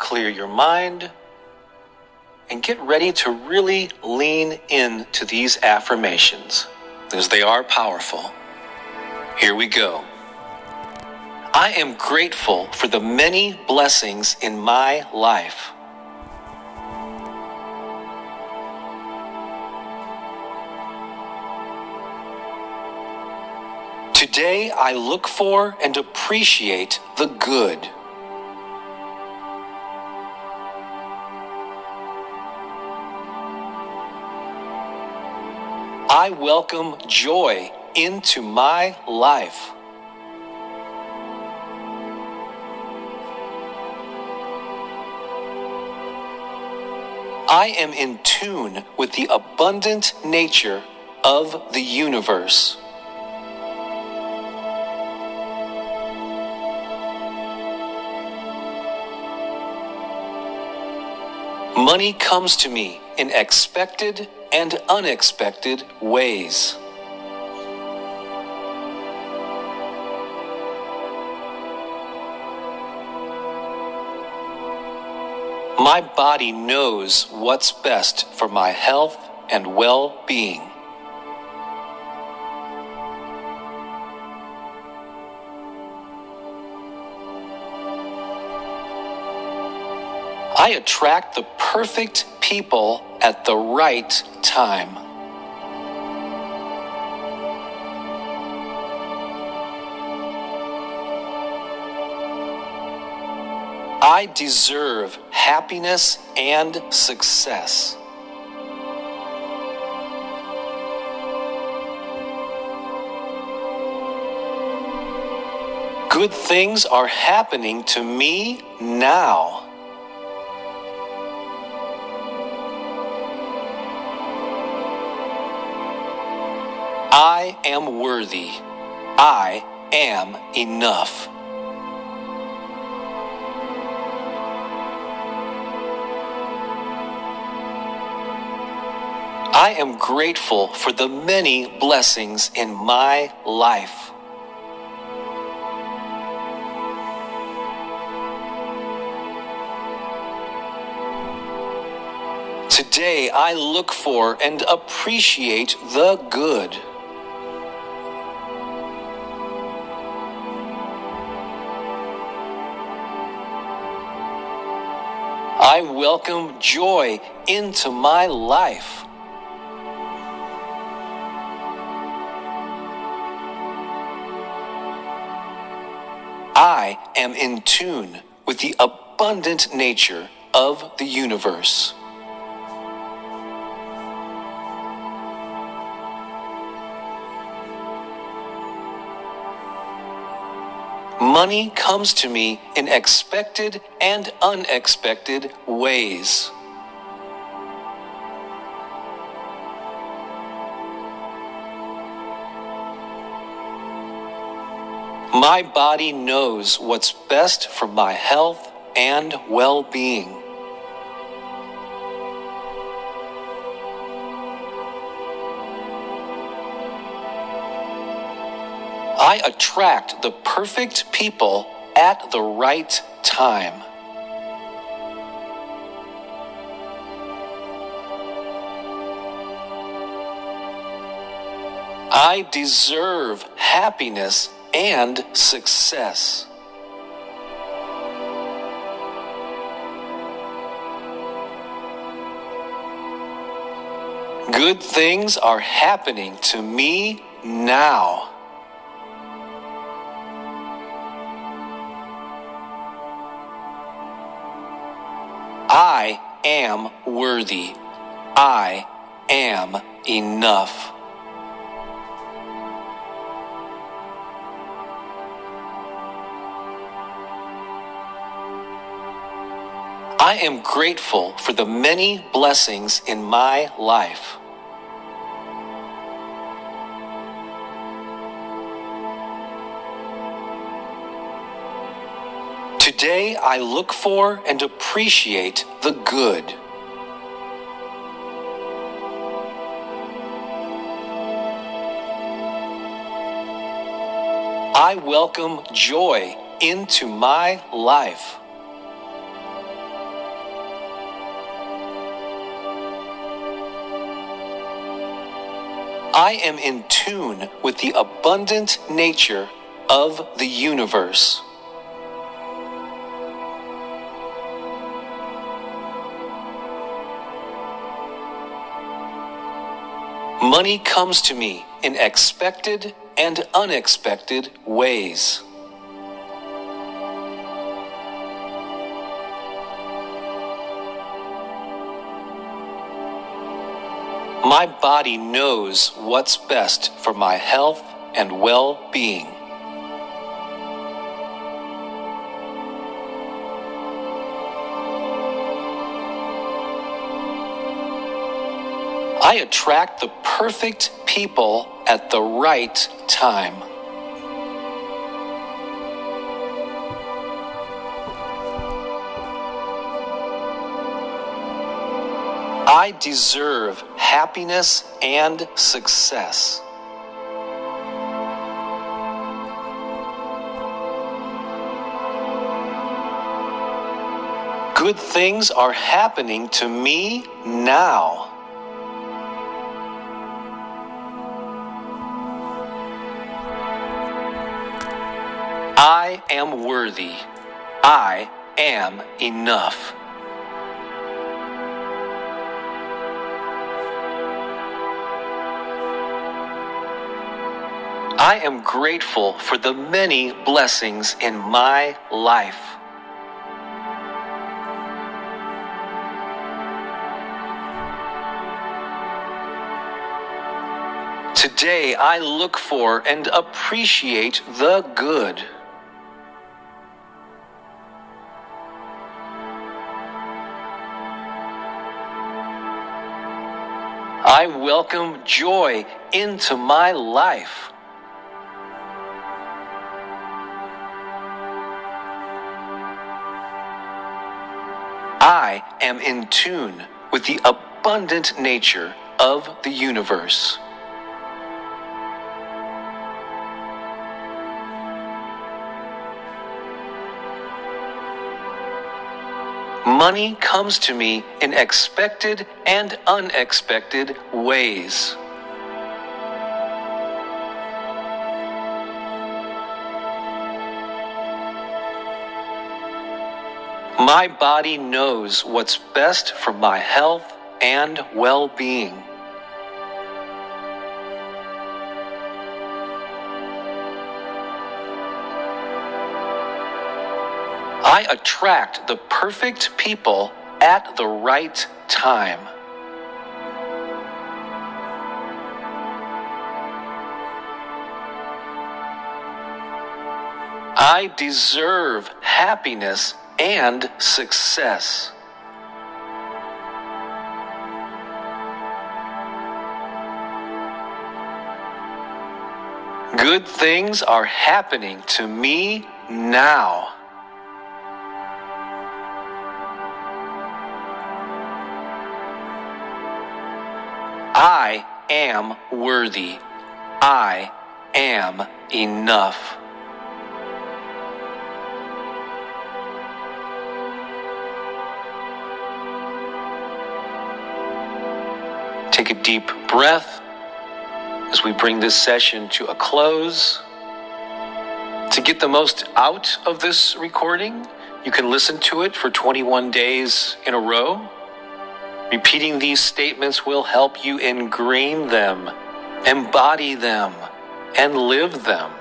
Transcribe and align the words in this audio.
clear 0.00 0.28
your 0.28 0.48
mind, 0.48 1.10
and 2.50 2.62
get 2.62 2.80
ready 2.80 3.12
to 3.12 3.30
really 3.30 3.90
lean 4.02 4.58
in 4.68 5.06
to 5.12 5.24
these 5.24 5.56
affirmations, 5.62 6.66
as 7.12 7.28
they 7.28 7.42
are 7.42 7.62
powerful. 7.62 8.32
Here 9.38 9.54
we 9.54 9.68
go. 9.68 10.04
I 11.52 11.74
am 11.76 11.94
grateful 11.94 12.66
for 12.72 12.88
the 12.88 12.98
many 12.98 13.60
blessings 13.68 14.36
in 14.40 14.58
my 14.58 15.06
life. 15.12 15.70
Today, 24.14 24.70
I 24.70 24.92
look 24.92 25.28
for 25.28 25.76
and 25.82 25.96
appreciate 25.96 27.00
the 27.18 27.26
good. 27.26 27.88
I 36.12 36.30
welcome 36.30 36.96
joy 37.06 37.70
into 37.94 38.42
my 38.42 38.96
life. 39.06 39.70
I 47.48 47.76
am 47.78 47.92
in 47.92 48.18
tune 48.24 48.82
with 48.98 49.12
the 49.12 49.28
abundant 49.30 50.14
nature 50.24 50.82
of 51.22 51.72
the 51.72 51.80
universe. 51.80 52.76
Money 61.76 62.14
comes 62.14 62.56
to 62.56 62.68
me 62.68 63.00
in 63.16 63.30
expected 63.30 64.26
and 64.52 64.74
unexpected 64.88 65.84
ways. 66.00 66.76
My 75.78 76.02
body 76.16 76.52
knows 76.52 77.24
what's 77.30 77.72
best 77.72 78.26
for 78.34 78.48
my 78.48 78.68
health 78.70 79.16
and 79.50 79.74
well 79.74 80.22
being. 80.26 80.60
I 90.56 90.74
attract 90.76 91.36
the 91.36 91.46
perfect 91.58 92.26
people 92.40 93.09
at 93.20 93.44
the 93.44 93.56
right 93.56 94.22
time. 94.42 94.96
I 104.02 104.26
deserve 104.34 105.18
happiness 105.30 106.18
and 106.36 106.82
success. 106.90 107.96
Good 116.10 116.32
things 116.32 116.86
are 116.86 117.06
happening 117.06 117.84
to 117.84 118.02
me 118.02 118.62
now. 118.80 119.69
I 127.12 127.58
am 127.64 127.98
worthy. 127.98 128.50
I 129.18 129.64
am 129.92 130.36
enough. 130.56 131.26
I 139.52 139.74
am 139.76 139.98
grateful 139.98 140.68
for 140.68 140.92
the 140.92 141.08
many 141.08 141.66
blessings 141.80 142.52
in 142.54 142.72
my 142.72 143.32
life. 143.44 144.12
Today, 152.70 153.30
I 153.30 153.54
look 153.54 153.90
for 153.90 154.38
and 154.40 154.62
appreciate 154.62 155.76
the 155.92 156.14
good. 156.30 156.78
I 165.72 165.82
welcome 165.82 166.58
joy 166.58 167.20
into 167.46 167.92
my 167.92 168.26
life. 168.26 169.04
I 176.56 176.98
am 177.14 177.34
in 177.34 177.62
tune 177.62 178.18
with 178.46 178.58
the 178.58 178.74
abundant 178.80 179.72
nature 179.72 180.28
of 180.52 180.90
the 180.98 181.04
universe. 181.04 181.94
Money 191.20 191.68
comes 191.76 192.14
to 192.14 192.30
me 192.30 192.58
in 192.76 192.88
expected 192.88 193.82
and 194.00 194.32
unexpected 194.40 195.52
ways. 195.66 196.50
My 205.34 205.62
body 205.62 206.12
knows 206.12 206.80
what's 206.80 207.12
best 207.12 207.68
for 207.68 207.86
my 207.86 208.12
health 208.12 208.72
and 208.96 209.34
well 209.46 209.82
being. 209.82 210.39
I 219.30 219.36
attract 219.36 220.22
the 220.22 220.32
perfect 220.32 221.12
people 221.12 221.72
at 221.94 222.32
the 222.32 222.40
right 222.40 222.90
time. 223.22 223.80
I 232.10 232.44
deserve 232.50 233.44
happiness 233.54 234.50
and 234.74 235.24
success. 235.32 236.48
Good 244.50 244.82
things 244.82 245.36
are 245.36 245.60
happening 245.60 246.36
to 246.50 246.60
me 246.60 247.22
now. 247.44 248.29
Am 256.44 256.90
worthy. 257.06 257.74
I 258.36 258.86
am 259.28 259.76
enough. 260.08 260.92
I 270.22 270.34
am 270.42 270.62
grateful 270.62 271.32
for 271.38 271.52
the 271.52 271.64
many 271.66 272.24
blessings 272.32 273.02
in 273.06 273.22
my 273.22 273.72
life. 273.78 274.36
Today 283.00 283.34
I 283.34 283.56
look 283.60 283.94
for 283.94 284.42
and 284.46 284.60
appreciate 284.60 285.64
the 285.80 285.92
good. 285.92 286.44
I 294.76 295.00
welcome 295.02 295.60
joy 295.72 296.36
into 296.60 297.08
my 297.08 297.64
life. 297.72 298.36
I 306.12 306.38
am 306.44 306.58
in 306.58 306.84
tune 306.90 307.48
with 307.62 307.78
the 307.78 307.92
abundant 307.96 308.78
nature 308.90 309.48
of 309.88 310.20
the 310.36 310.46
universe. 310.46 311.40
Money 320.42 320.78
comes 320.78 321.20
to 321.20 321.34
me 321.34 321.66
in 321.82 321.94
expected 321.96 322.94
and 323.18 323.46
unexpected 323.52 324.50
ways. 324.64 325.42
My 334.42 334.66
body 334.80 335.18
knows 335.18 335.90
what's 335.98 336.38
best 336.38 336.90
for 336.94 337.12
my 337.12 337.34
health 337.34 337.82
and 338.14 338.40
well 338.40 338.88
being. 338.90 339.39
I 349.30 349.34
attract 349.34 350.00
the 350.00 350.08
perfect 350.24 350.90
people 351.06 351.68
at 351.86 352.10
the 352.10 352.20
right 352.20 352.74
time. 353.06 353.54
I 362.66 362.92
deserve 362.98 363.80
happiness 363.96 364.82
and 365.00 365.46
success. 365.54 366.60
Good 374.74 374.98
things 374.98 375.52
are 375.52 375.72
happening 375.72 376.48
to 376.48 376.68
me 376.68 377.26
now. 377.46 378.29
I 385.82 386.22
am 386.28 386.62
worthy. 386.62 387.14
I 387.82 388.30
am 388.58 389.00
enough. 389.18 389.94
I 398.18 398.42
am 398.44 398.60
grateful 398.62 399.38
for 399.38 399.56
the 399.56 399.72
many 399.72 400.32
blessings 400.44 401.16
in 401.18 401.38
my 401.38 401.96
life. 402.12 402.60
Today, 411.34 411.94
I 411.94 412.18
look 412.18 412.58
for 412.58 413.02
and 413.08 413.28
appreciate 413.28 414.42
the 414.58 414.82
good. 414.94 415.42
I 424.32 424.46
welcome 424.46 425.24
joy 425.24 425.84
into 426.12 426.56
my 426.56 426.92
life. 426.92 427.72
I 435.20 435.64
am 435.80 435.98
in 435.98 436.28
tune 436.28 436.84
with 437.12 437.24
the 437.24 437.40
abundant 437.44 438.38
nature 438.38 438.94
of 439.18 439.50
the 439.64 439.70
universe. 439.70 440.60
Money 449.86 450.34
comes 450.40 450.78
to 450.78 450.94
me 450.94 451.24
in 451.40 451.54
expected 451.54 452.46
and 452.66 452.98
unexpected 453.06 454.14
ways. 454.30 455.16
My 463.98 464.28
body 464.28 464.76
knows 464.76 465.46
what's 465.46 465.78
best 465.94 466.32
for 466.32 466.52
my 466.52 466.78
health 466.78 467.32
and 467.62 468.04
well 468.14 468.48
being. 468.48 469.09
I 477.90 478.02
attract 478.02 478.86
the 478.86 478.94
perfect 478.94 479.76
people 479.76 480.30
at 480.60 480.96
the 480.96 481.08
right 481.08 481.66
time. 481.88 482.38
I 490.76 491.12
deserve 491.16 492.08
happiness 492.20 493.14
and 493.40 493.90
success. 493.98 495.10
Good 503.18 503.48
things 503.48 504.00
are 504.04 504.26
happening 504.26 505.02
to 505.08 505.26
me 505.26 505.88
now. 506.08 506.94
Am 515.10 515.56
worthy. 515.72 516.38
I 517.02 517.50
am 517.94 518.46
enough. 518.72 519.56
Take 528.92 529.10
a 529.10 529.22
deep 529.22 529.50
breath 529.68 530.20
as 531.32 531.42
we 531.42 531.52
bring 531.52 531.80
this 531.80 531.94
session 531.94 532.48
to 532.50 532.66
a 532.66 532.74
close. 532.74 533.60
To 535.12 535.20
get 535.24 535.40
the 535.40 535.48
most 535.48 535.84
out 535.96 536.38
of 536.46 536.60
this 536.60 536.96
recording, 536.96 537.66
you 538.04 538.12
can 538.12 538.30
listen 538.30 538.58
to 538.60 538.82
it 538.82 538.94
for 538.94 539.10
21 539.10 539.70
days 539.70 540.36
in 540.46 540.54
a 540.54 540.58
row. 540.58 541.08
Repeating 542.12 542.58
these 542.58 542.80
statements 542.80 543.46
will 543.46 543.62
help 543.62 544.04
you 544.04 544.18
ingrain 544.18 545.06
them, 545.08 545.48
embody 546.06 546.74
them, 546.74 547.14
and 547.76 547.96
live 547.96 548.44
them. 548.44 548.72